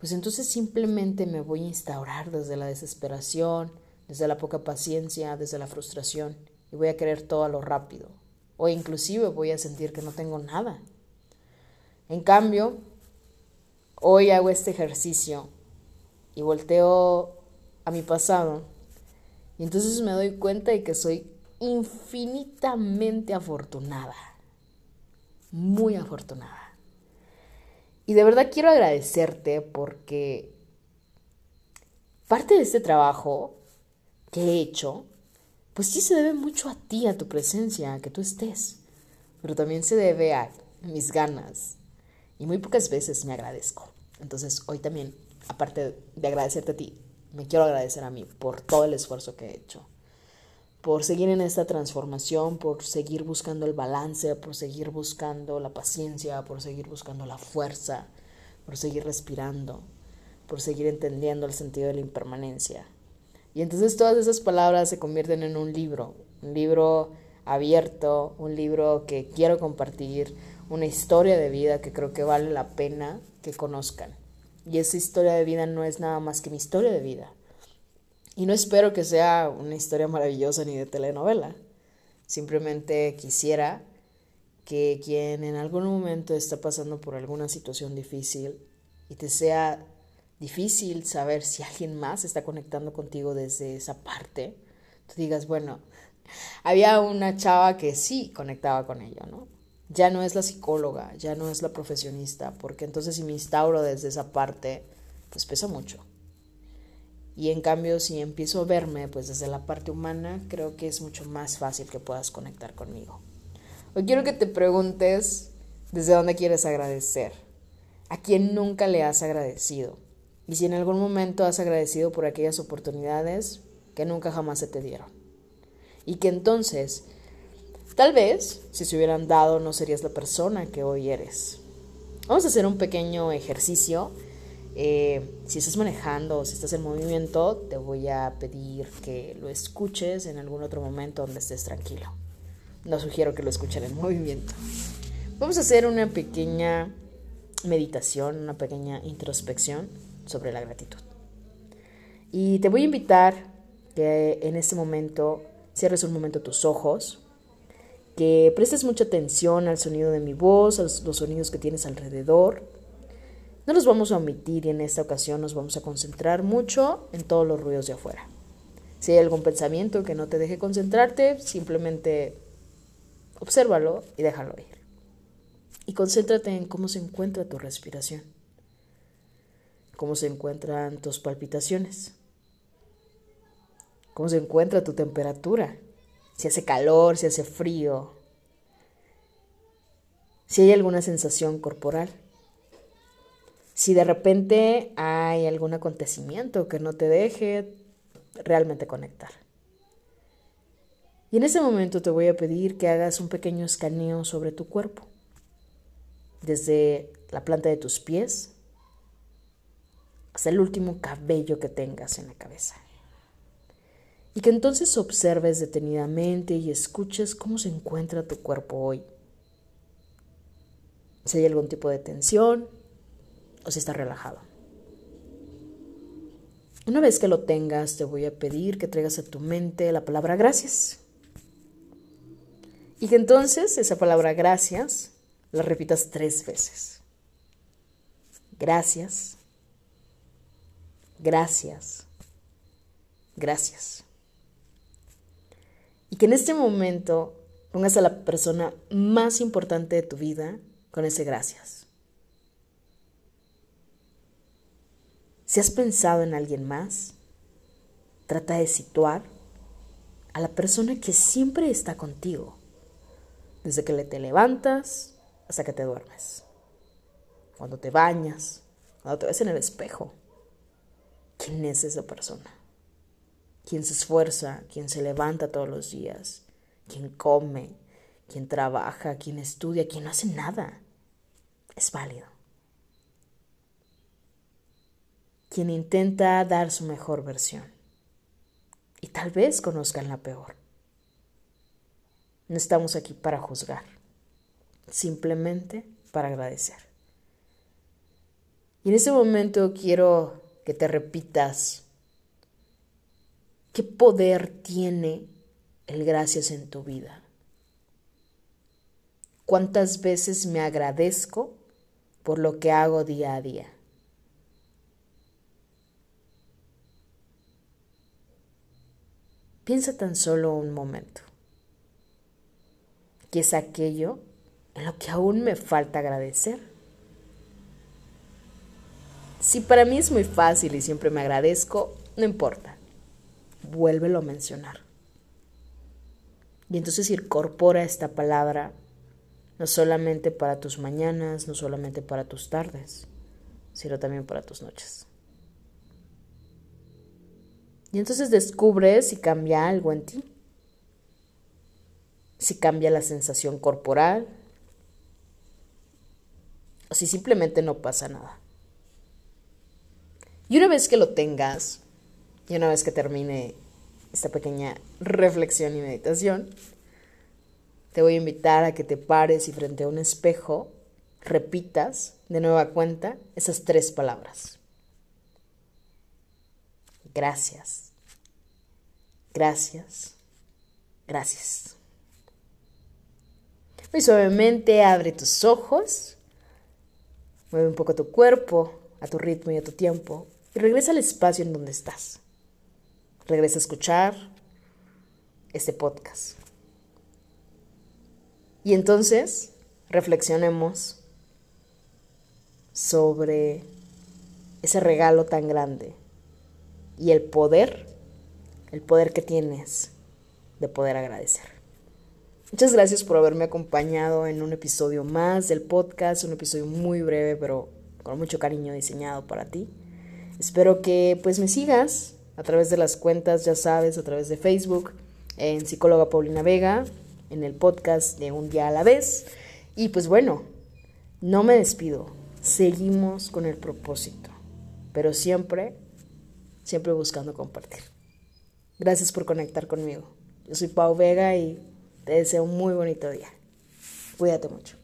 pues 0.00 0.10
entonces 0.10 0.48
simplemente 0.48 1.24
me 1.26 1.40
voy 1.40 1.60
a 1.60 1.68
instaurar 1.68 2.32
desde 2.32 2.56
la 2.56 2.66
desesperación, 2.66 3.70
desde 4.08 4.26
la 4.26 4.38
poca 4.38 4.64
paciencia, 4.64 5.36
desde 5.36 5.60
la 5.60 5.68
frustración 5.68 6.36
y 6.72 6.76
voy 6.76 6.88
a 6.88 6.96
querer 6.96 7.22
todo 7.22 7.44
a 7.44 7.48
lo 7.48 7.60
rápido. 7.60 8.08
O 8.56 8.68
inclusive 8.68 9.28
voy 9.28 9.50
a 9.50 9.58
sentir 9.58 9.92
que 9.92 10.02
no 10.02 10.12
tengo 10.12 10.38
nada. 10.38 10.78
En 12.08 12.20
cambio, 12.20 12.78
hoy 14.00 14.30
hago 14.30 14.50
este 14.50 14.70
ejercicio 14.70 15.48
y 16.34 16.42
volteo 16.42 17.36
a 17.84 17.90
mi 17.90 18.02
pasado 18.02 18.62
y 19.58 19.62
entonces 19.62 20.00
me 20.00 20.12
doy 20.12 20.36
cuenta 20.36 20.72
de 20.72 20.82
que 20.82 20.94
soy 20.94 21.30
infinitamente 21.60 23.34
afortunada, 23.34 24.14
muy 25.50 25.94
afortunada. 25.94 26.76
Y 28.06 28.14
de 28.14 28.24
verdad 28.24 28.50
quiero 28.52 28.70
agradecerte 28.70 29.60
porque 29.62 30.52
parte 32.28 32.54
de 32.54 32.62
este 32.62 32.80
trabajo 32.80 33.54
que 34.30 34.42
he 34.42 34.60
hecho, 34.60 35.06
pues 35.74 35.88
sí 35.88 36.00
se 36.00 36.14
debe 36.14 36.32
mucho 36.32 36.68
a 36.68 36.76
ti, 36.76 37.06
a 37.08 37.18
tu 37.18 37.26
presencia, 37.28 37.94
a 37.94 38.00
que 38.00 38.10
tú 38.10 38.20
estés, 38.20 38.76
pero 39.42 39.56
también 39.56 39.82
se 39.82 39.96
debe 39.96 40.32
a 40.32 40.50
mis 40.82 41.10
ganas. 41.12 41.76
Y 42.38 42.46
muy 42.46 42.58
pocas 42.58 42.88
veces 42.88 43.24
me 43.24 43.34
agradezco. 43.34 43.92
Entonces 44.20 44.62
hoy 44.66 44.78
también, 44.78 45.14
aparte 45.48 45.98
de 46.14 46.28
agradecerte 46.28 46.72
a 46.72 46.76
ti, 46.76 46.96
me 47.32 47.46
quiero 47.46 47.64
agradecer 47.64 48.04
a 48.04 48.10
mí 48.10 48.24
por 48.24 48.60
todo 48.60 48.84
el 48.84 48.94
esfuerzo 48.94 49.34
que 49.34 49.46
he 49.46 49.56
hecho, 49.56 49.84
por 50.80 51.02
seguir 51.02 51.28
en 51.28 51.40
esta 51.40 51.64
transformación, 51.64 52.58
por 52.58 52.84
seguir 52.84 53.24
buscando 53.24 53.66
el 53.66 53.72
balance, 53.72 54.36
por 54.36 54.54
seguir 54.54 54.90
buscando 54.90 55.58
la 55.58 55.70
paciencia, 55.70 56.44
por 56.44 56.62
seguir 56.62 56.88
buscando 56.88 57.26
la 57.26 57.38
fuerza, 57.38 58.06
por 58.64 58.76
seguir 58.76 59.04
respirando, 59.04 59.82
por 60.46 60.60
seguir 60.60 60.86
entendiendo 60.86 61.46
el 61.46 61.52
sentido 61.52 61.88
de 61.88 61.94
la 61.94 62.00
impermanencia. 62.00 62.86
Y 63.54 63.62
entonces 63.62 63.96
todas 63.96 64.16
esas 64.16 64.40
palabras 64.40 64.88
se 64.88 64.98
convierten 64.98 65.42
en 65.42 65.56
un 65.56 65.72
libro, 65.72 66.14
un 66.42 66.54
libro 66.54 67.12
abierto, 67.44 68.34
un 68.38 68.56
libro 68.56 69.04
que 69.06 69.28
quiero 69.28 69.58
compartir, 69.58 70.34
una 70.68 70.86
historia 70.86 71.38
de 71.38 71.50
vida 71.50 71.80
que 71.80 71.92
creo 71.92 72.12
que 72.12 72.24
vale 72.24 72.50
la 72.50 72.70
pena 72.70 73.20
que 73.42 73.52
conozcan. 73.52 74.16
Y 74.66 74.78
esa 74.78 74.96
historia 74.96 75.34
de 75.34 75.44
vida 75.44 75.66
no 75.66 75.84
es 75.84 76.00
nada 76.00 76.20
más 76.20 76.40
que 76.40 76.50
mi 76.50 76.56
historia 76.56 76.90
de 76.90 77.00
vida. 77.00 77.32
Y 78.34 78.46
no 78.46 78.52
espero 78.52 78.92
que 78.92 79.04
sea 79.04 79.48
una 79.48 79.76
historia 79.76 80.08
maravillosa 80.08 80.64
ni 80.64 80.76
de 80.76 80.86
telenovela. 80.86 81.54
Simplemente 82.26 83.14
quisiera 83.16 83.84
que 84.64 85.00
quien 85.04 85.44
en 85.44 85.56
algún 85.56 85.84
momento 85.84 86.34
está 86.34 86.60
pasando 86.60 87.00
por 87.00 87.14
alguna 87.14 87.48
situación 87.48 87.94
difícil 87.94 88.58
y 89.08 89.14
te 89.14 89.28
sea 89.28 89.86
difícil 90.44 91.04
saber 91.04 91.42
si 91.42 91.62
alguien 91.62 91.98
más 91.98 92.24
está 92.24 92.44
conectando 92.44 92.92
contigo 92.92 93.34
desde 93.34 93.76
esa 93.76 93.94
parte, 94.02 94.56
tú 95.08 95.14
digas, 95.16 95.46
bueno, 95.46 95.80
Había 96.62 97.00
una 97.00 97.36
chava 97.36 97.76
que 97.76 97.94
sí 97.94 98.32
conectaba 98.34 98.86
con 98.86 99.02
ella, 99.02 99.26
¿no? 99.30 99.46
Ya 99.88 100.10
no 100.10 100.22
es 100.22 100.34
la 100.34 100.42
psicóloga, 100.42 101.14
ya 101.16 101.34
no 101.34 101.50
es 101.50 101.62
la 101.62 101.72
profesionista, 101.72 102.52
porque 102.52 102.84
entonces 102.84 103.16
si 103.16 103.22
me 103.22 103.32
instauro 103.32 103.82
desde 103.82 104.08
esa 104.08 104.32
parte, 104.32 104.82
pues 105.30 105.46
pesa 105.46 105.68
mucho. 105.68 105.98
Y 107.36 107.50
en 107.50 107.60
cambio, 107.60 108.00
si 108.00 108.20
empiezo 108.20 108.60
a 108.60 108.64
verme 108.64 109.08
pues 109.08 109.28
desde 109.28 109.46
la 109.46 109.66
parte 109.66 109.90
humana, 109.90 110.40
creo 110.48 110.76
que 110.76 110.88
es 110.88 111.00
mucho 111.00 111.24
más 111.24 111.58
fácil 111.58 111.88
que 111.88 112.00
puedas 112.00 112.30
conectar 112.30 112.74
conmigo. 112.74 113.20
Hoy 113.94 114.04
quiero 114.06 114.24
que 114.24 114.32
te 114.32 114.46
preguntes 114.46 115.50
desde 115.92 116.14
dónde 116.14 116.34
quieres 116.34 116.64
agradecer, 116.64 117.32
a 118.08 118.20
quién 118.20 118.54
nunca 118.54 118.86
le 118.86 119.02
has 119.02 119.22
agradecido, 119.22 119.98
y 120.46 120.56
si 120.56 120.66
en 120.66 120.74
algún 120.74 120.98
momento 120.98 121.44
has 121.44 121.60
agradecido 121.60 122.12
por 122.12 122.26
aquellas 122.26 122.58
oportunidades 122.58 123.60
que 123.94 124.04
nunca 124.04 124.32
jamás 124.32 124.58
se 124.58 124.66
te 124.66 124.80
dieron. 124.80 125.08
Y 126.06 126.16
que 126.16 126.28
entonces, 126.28 127.04
tal 127.94 128.12
vez, 128.12 128.62
si 128.72 128.84
se 128.84 128.96
hubieran 128.96 129.26
dado, 129.26 129.60
no 129.60 129.72
serías 129.72 130.02
la 130.02 130.10
persona 130.10 130.66
que 130.66 130.82
hoy 130.82 131.10
eres. 131.10 131.60
Vamos 132.28 132.44
a 132.44 132.48
hacer 132.48 132.66
un 132.66 132.76
pequeño 132.76 133.32
ejercicio 133.32 134.10
eh, 134.76 135.22
si 135.46 135.60
estás 135.60 135.76
manejando 135.76 136.40
o 136.40 136.44
si 136.44 136.54
estás 136.54 136.72
en 136.72 136.82
movimiento, 136.82 137.56
te 137.70 137.76
voy 137.76 138.08
a 138.08 138.34
pedir 138.40 138.88
que 139.02 139.36
lo 139.40 139.48
escuches 139.48 140.26
en 140.26 140.38
algún 140.38 140.62
otro 140.64 140.80
momento 140.80 141.22
donde 141.22 141.38
estés 141.38 141.64
tranquilo. 141.64 142.12
No 142.84 142.98
sugiero 142.98 143.34
que 143.34 143.42
lo 143.42 143.50
escuchen 143.50 143.84
en 143.84 143.94
movimiento. 143.94 144.52
Vamos 145.38 145.58
a 145.58 145.60
hacer 145.60 145.86
una 145.86 146.08
pequeña 146.08 146.92
meditación, 147.64 148.36
una 148.36 148.58
pequeña 148.58 149.00
introspección 149.04 149.88
sobre 150.26 150.52
la 150.52 150.60
gratitud. 150.60 151.00
Y 152.32 152.58
te 152.58 152.68
voy 152.68 152.82
a 152.82 152.84
invitar 152.84 153.34
que 153.94 154.40
en 154.42 154.56
este 154.56 154.74
momento 154.74 155.42
cierres 155.74 156.04
un 156.04 156.12
momento 156.12 156.40
tus 156.40 156.64
ojos, 156.64 157.20
que 158.16 158.52
prestes 158.54 158.84
mucha 158.84 159.04
atención 159.04 159.68
al 159.68 159.78
sonido 159.78 160.10
de 160.10 160.20
mi 160.20 160.34
voz, 160.34 160.78
a 160.78 160.82
los 160.82 161.16
sonidos 161.16 161.50
que 161.50 161.58
tienes 161.58 161.86
alrededor 161.86 162.62
no 163.66 163.72
los 163.72 163.86
vamos 163.86 164.12
a 164.12 164.18
omitir 164.18 164.66
y 164.66 164.70
en 164.70 164.82
esta 164.82 165.02
ocasión 165.02 165.40
nos 165.40 165.54
vamos 165.54 165.76
a 165.78 165.80
concentrar 165.80 166.42
mucho 166.42 167.08
en 167.12 167.22
todos 167.22 167.46
los 167.46 167.60
ruidos 167.60 167.86
de 167.86 167.94
afuera. 167.94 168.28
Si 169.00 169.12
hay 169.12 169.18
algún 169.18 169.42
pensamiento 169.42 170.02
que 170.02 170.14
no 170.14 170.28
te 170.28 170.38
deje 170.38 170.58
concentrarte, 170.58 171.38
simplemente 171.38 172.36
obsérvalo 173.40 174.04
y 174.18 174.22
déjalo 174.22 174.54
ir. 174.58 174.84
Y 175.86 175.94
concéntrate 175.94 176.50
en 176.50 176.66
cómo 176.66 176.88
se 176.88 176.98
encuentra 176.98 177.46
tu 177.46 177.58
respiración, 177.58 178.22
cómo 179.96 180.16
se 180.16 180.26
encuentran 180.26 180.98
tus 180.98 181.18
palpitaciones, 181.18 182.12
cómo 184.12 184.28
se 184.28 184.38
encuentra 184.38 184.84
tu 184.84 184.92
temperatura, 184.92 185.76
si 186.36 186.48
hace 186.48 186.64
calor, 186.64 187.16
si 187.16 187.26
hace 187.26 187.44
frío, 187.44 188.12
si 190.46 190.62
hay 190.62 190.72
alguna 190.72 191.02
sensación 191.02 191.58
corporal 191.58 192.10
si 193.74 193.92
de 193.92 194.04
repente 194.04 194.92
hay 194.96 195.46
algún 195.46 195.74
acontecimiento 195.74 196.68
que 196.68 196.78
no 196.78 196.92
te 196.92 197.08
deje 197.08 197.74
realmente 198.44 198.86
conectar. 198.86 199.30
Y 201.32 201.38
en 201.38 201.42
ese 201.42 201.60
momento 201.60 202.00
te 202.00 202.10
voy 202.10 202.28
a 202.28 202.36
pedir 202.36 202.78
que 202.78 202.88
hagas 202.88 203.18
un 203.18 203.28
pequeño 203.28 203.66
escaneo 203.66 204.24
sobre 204.24 204.52
tu 204.52 204.68
cuerpo, 204.68 205.06
desde 206.42 207.12
la 207.30 207.44
planta 207.44 207.68
de 207.68 207.76
tus 207.76 207.98
pies 207.98 208.53
el 210.46 210.60
último 210.60 210.98
cabello 211.00 211.58
que 211.58 211.68
tengas 211.68 212.18
en 212.18 212.28
la 212.28 212.34
cabeza. 212.34 212.76
Y 214.34 214.40
que 214.40 214.50
entonces 214.50 214.96
observes 214.98 215.60
detenidamente 215.60 216.54
y 216.54 216.70
escuches 216.70 217.34
cómo 217.34 217.58
se 217.58 217.68
encuentra 217.68 218.26
tu 218.26 218.40
cuerpo 218.40 218.76
hoy. 218.76 219.02
Si 221.24 221.38
hay 221.38 221.46
algún 221.46 221.68
tipo 221.68 221.88
de 221.88 221.98
tensión, 221.98 222.68
o 223.64 223.70
si 223.70 223.78
estás 223.78 223.96
relajado. 223.96 224.38
Una 226.86 227.00
vez 227.00 227.18
que 227.18 227.28
lo 227.28 227.40
tengas, 227.40 227.96
te 227.96 228.04
voy 228.04 228.26
a 228.26 228.38
pedir 228.38 228.76
que 228.76 228.88
traigas 228.88 229.18
a 229.18 229.22
tu 229.22 229.40
mente 229.40 229.90
la 229.90 230.04
palabra 230.04 230.36
gracias. 230.36 230.98
Y 233.00 233.08
que 233.08 233.16
entonces 233.16 233.78
esa 233.78 233.96
palabra 233.96 234.34
gracias 234.34 235.10
la 235.52 235.62
repitas 235.62 236.10
tres 236.10 236.44
veces. 236.44 237.00
Gracias, 238.58 239.36
gracias, 241.18 242.06
gracias. 243.36 244.04
Y 246.10 246.16
que 246.16 246.26
en 246.26 246.32
este 246.32 246.54
momento 246.54 247.34
pongas 247.72 247.96
a 247.96 248.00
la 248.00 248.24
persona 248.24 248.72
más 248.90 249.40
importante 249.40 249.96
de 249.96 250.02
tu 250.02 250.16
vida 250.16 250.58
con 250.90 251.04
ese 251.04 251.24
gracias. 251.24 251.86
Si 255.44 255.60
has 255.60 255.70
pensado 255.70 256.22
en 256.22 256.34
alguien 256.34 256.66
más, 256.66 257.14
trata 258.26 258.58
de 258.58 258.66
situar 258.66 259.22
a 260.32 260.40
la 260.40 260.48
persona 260.48 261.00
que 261.00 261.12
siempre 261.12 261.70
está 261.70 261.96
contigo, 261.96 262.56
desde 263.62 263.84
que 263.84 263.92
le 263.92 264.04
te 264.04 264.18
levantas 264.18 265.14
hasta 265.48 265.64
que 265.64 265.72
te 265.72 265.84
duermes, 265.84 266.42
cuando 267.56 267.78
te 267.78 267.90
bañas, 267.90 268.62
cuando 269.02 269.18
te 269.18 269.26
ves 269.26 269.40
en 269.40 269.48
el 269.48 269.56
espejo. 269.56 270.12
¿Quién 271.44 271.64
es 271.64 271.84
esa 271.84 272.02
persona? 272.02 272.50
¿Quién 273.68 273.84
se 273.84 273.92
esfuerza? 273.92 274.62
¿Quién 274.72 274.88
se 274.88 275.02
levanta 275.02 275.50
todos 275.52 275.68
los 275.68 275.90
días? 275.90 276.42
¿Quién 276.88 277.10
come? 277.10 277.76
¿Quién 278.28 278.48
trabaja? 278.48 279.16
¿Quién 279.16 279.38
estudia? 279.38 279.88
¿Quién 279.88 280.04
no 280.04 280.10
hace 280.10 280.26
nada? 280.28 280.80
Es 281.76 281.90
válido. 281.90 282.34
quien 285.54 285.70
intenta 285.70 286.44
dar 286.44 286.72
su 286.72 286.84
mejor 286.84 287.22
versión. 287.22 287.62
Y 289.00 289.08
tal 289.08 289.30
vez 289.30 289.60
conozcan 289.60 290.08
la 290.08 290.16
peor. 290.16 290.56
No 292.48 292.56
estamos 292.56 292.96
aquí 292.96 293.14
para 293.14 293.38
juzgar, 293.38 293.84
simplemente 294.90 295.86
para 296.10 296.26
agradecer. 296.28 296.78
Y 298.82 298.88
en 298.88 298.96
ese 298.96 299.12
momento 299.12 299.72
quiero 299.74 300.42
que 300.64 300.74
te 300.74 300.88
repitas 300.88 301.84
qué 303.72 303.82
poder 303.82 304.50
tiene 304.62 305.26
el 305.86 306.04
gracias 306.04 306.50
en 306.50 306.68
tu 306.68 306.82
vida. 306.82 307.22
¿Cuántas 309.46 310.00
veces 310.00 310.46
me 310.46 310.60
agradezco 310.60 311.54
por 312.22 312.38
lo 312.38 312.58
que 312.58 312.72
hago 312.72 313.04
día 313.04 313.34
a 313.34 313.42
día? 313.42 313.66
Piensa 319.64 319.96
tan 319.96 320.14
solo 320.14 320.54
un 320.54 320.72
momento. 320.72 321.22
¿Qué 323.30 323.40
es 323.40 323.54
aquello 323.54 324.18
en 324.74 324.84
lo 324.84 324.98
que 324.98 325.10
aún 325.10 325.42
me 325.42 325.56
falta 325.56 325.98
agradecer? 325.98 326.73
Si 329.44 329.60
para 329.60 329.84
mí 329.84 329.98
es 329.98 330.10
muy 330.10 330.24
fácil 330.24 330.74
y 330.74 330.80
siempre 330.80 331.10
me 331.10 331.20
agradezco, 331.20 331.94
no 332.16 332.24
importa. 332.24 332.78
Vuélvelo 333.62 334.20
a 334.20 334.22
mencionar. 334.22 334.80
Y 336.70 336.78
entonces 336.78 337.10
incorpora 337.10 337.82
esta 337.82 338.08
palabra 338.08 338.72
no 339.58 339.66
solamente 339.66 340.30
para 340.30 340.60
tus 340.60 340.78
mañanas, 340.78 341.46
no 341.46 341.54
solamente 341.54 342.00
para 342.00 342.24
tus 342.24 342.48
tardes, 342.48 343.06
sino 343.74 343.98
también 343.98 344.24
para 344.24 344.40
tus 344.40 344.62
noches. 344.62 345.06
Y 347.92 347.98
entonces 347.98 348.30
descubres 348.30 349.10
si 349.10 349.18
cambia 349.18 349.68
algo 349.68 349.92
en 349.92 350.06
ti. 350.06 350.24
Si 352.38 352.56
cambia 352.56 352.90
la 352.90 353.02
sensación 353.02 353.58
corporal. 353.58 354.26
O 356.88 356.94
si 356.94 357.06
simplemente 357.06 357.60
no 357.60 357.74
pasa 357.82 358.08
nada. 358.08 358.40
Y 360.48 360.58
una 360.58 360.68
vez 360.68 360.88
que 360.88 360.96
lo 360.96 361.10
tengas, 361.10 361.80
y 362.48 362.56
una 362.56 362.68
vez 362.68 362.84
que 362.84 362.92
termine 362.92 363.54
esta 364.12 364.28
pequeña 364.28 364.76
reflexión 365.00 365.76
y 365.76 365.80
meditación, 365.80 366.50
te 367.92 368.02
voy 368.02 368.14
a 368.14 368.18
invitar 368.18 368.64
a 368.64 368.74
que 368.74 368.84
te 368.84 368.96
pares 368.96 369.48
y 369.48 369.52
frente 369.52 369.84
a 369.84 369.88
un 369.88 369.98
espejo 369.98 370.68
repitas 371.22 372.14
de 372.28 372.40
nueva 372.40 372.70
cuenta 372.70 373.16
esas 373.34 373.64
tres 373.64 373.92
palabras. 373.92 374.58
Gracias. 377.14 377.92
Gracias. 379.32 380.14
Gracias. 381.06 381.76
Muy 383.92 384.00
suavemente 384.00 384.82
abre 384.82 385.12
tus 385.12 385.44
ojos. 385.44 386.16
Mueve 387.52 387.68
un 387.68 387.74
poco 387.74 387.94
tu 387.94 388.10
cuerpo 388.10 388.80
a 389.00 389.06
tu 389.06 389.18
ritmo 389.18 389.52
y 389.52 389.56
a 389.56 389.62
tu 389.62 389.70
tiempo. 389.70 390.26
Y 390.54 390.60
regresa 390.60 390.92
al 390.92 390.98
espacio 390.98 391.44
en 391.44 391.52
donde 391.52 391.72
estás. 391.72 392.20
Regresa 393.26 393.58
a 393.58 393.60
escuchar. 393.60 394.14
este 395.52 395.72
podcast. 395.72 396.36
Y 398.64 398.74
entonces 398.74 399.52
reflexionemos 399.88 400.98
sobre 402.72 403.62
ese 404.62 404.80
regalo 404.80 405.26
tan 405.26 405.46
grande 405.46 405.94
y 406.98 407.12
el 407.12 407.22
poder, 407.22 407.86
el 408.72 408.80
poder 408.80 409.12
que 409.12 409.22
tienes 409.22 409.92
de 410.58 410.68
poder 410.68 410.96
agradecer. 410.96 411.44
Muchas 412.50 412.72
gracias 412.72 413.04
por 413.04 413.16
haberme 413.16 413.44
acompañado 413.44 414.26
en 414.26 414.42
un 414.42 414.52
episodio 414.52 415.04
más 415.04 415.46
del 415.46 415.62
podcast, 415.62 416.24
un 416.24 416.32
episodio 416.32 416.66
muy 416.66 417.02
breve 417.02 417.36
pero 417.36 417.68
con 418.02 418.18
mucho 418.18 418.40
cariño 418.40 418.72
diseñado 418.72 419.24
para 419.26 419.44
ti. 419.44 419.68
Espero 420.38 420.82
que 420.82 421.18
pues 421.22 421.38
me 421.38 421.48
sigas 421.48 422.14
a 422.36 422.42
través 422.42 422.70
de 422.70 422.76
las 422.76 422.96
cuentas, 422.96 423.44
ya 423.44 423.54
sabes, 423.54 423.98
a 423.98 424.02
través 424.02 424.28
de 424.28 424.36
Facebook, 424.36 424.92
en 425.36 425.64
psicóloga 425.64 426.10
Paulina 426.10 426.42
Vega, 426.42 426.84
en 427.30 427.44
el 427.44 427.54
podcast 427.54 428.18
de 428.18 428.32
Un 428.32 428.50
día 428.50 428.68
a 428.68 428.70
la 428.70 428.82
vez. 428.82 429.26
Y 429.76 429.88
pues 429.88 430.08
bueno, 430.08 430.42
no 431.20 431.42
me 431.42 431.54
despido, 431.54 432.06
seguimos 432.42 433.30
con 433.30 433.46
el 433.46 433.56
propósito, 433.56 434.30
pero 434.92 435.12
siempre, 435.12 435.76
siempre 436.64 436.92
buscando 436.92 437.34
compartir. 437.34 437.80
Gracias 438.78 439.12
por 439.12 439.24
conectar 439.24 439.66
conmigo. 439.66 440.16
Yo 440.44 440.54
soy 440.54 440.68
Pau 440.68 440.96
Vega 440.96 441.36
y 441.36 441.58
te 442.04 442.12
deseo 442.12 442.44
un 442.44 442.56
muy 442.56 442.74
bonito 442.74 443.08
día. 443.10 443.28
Cuídate 444.18 444.48
mucho. 444.48 444.83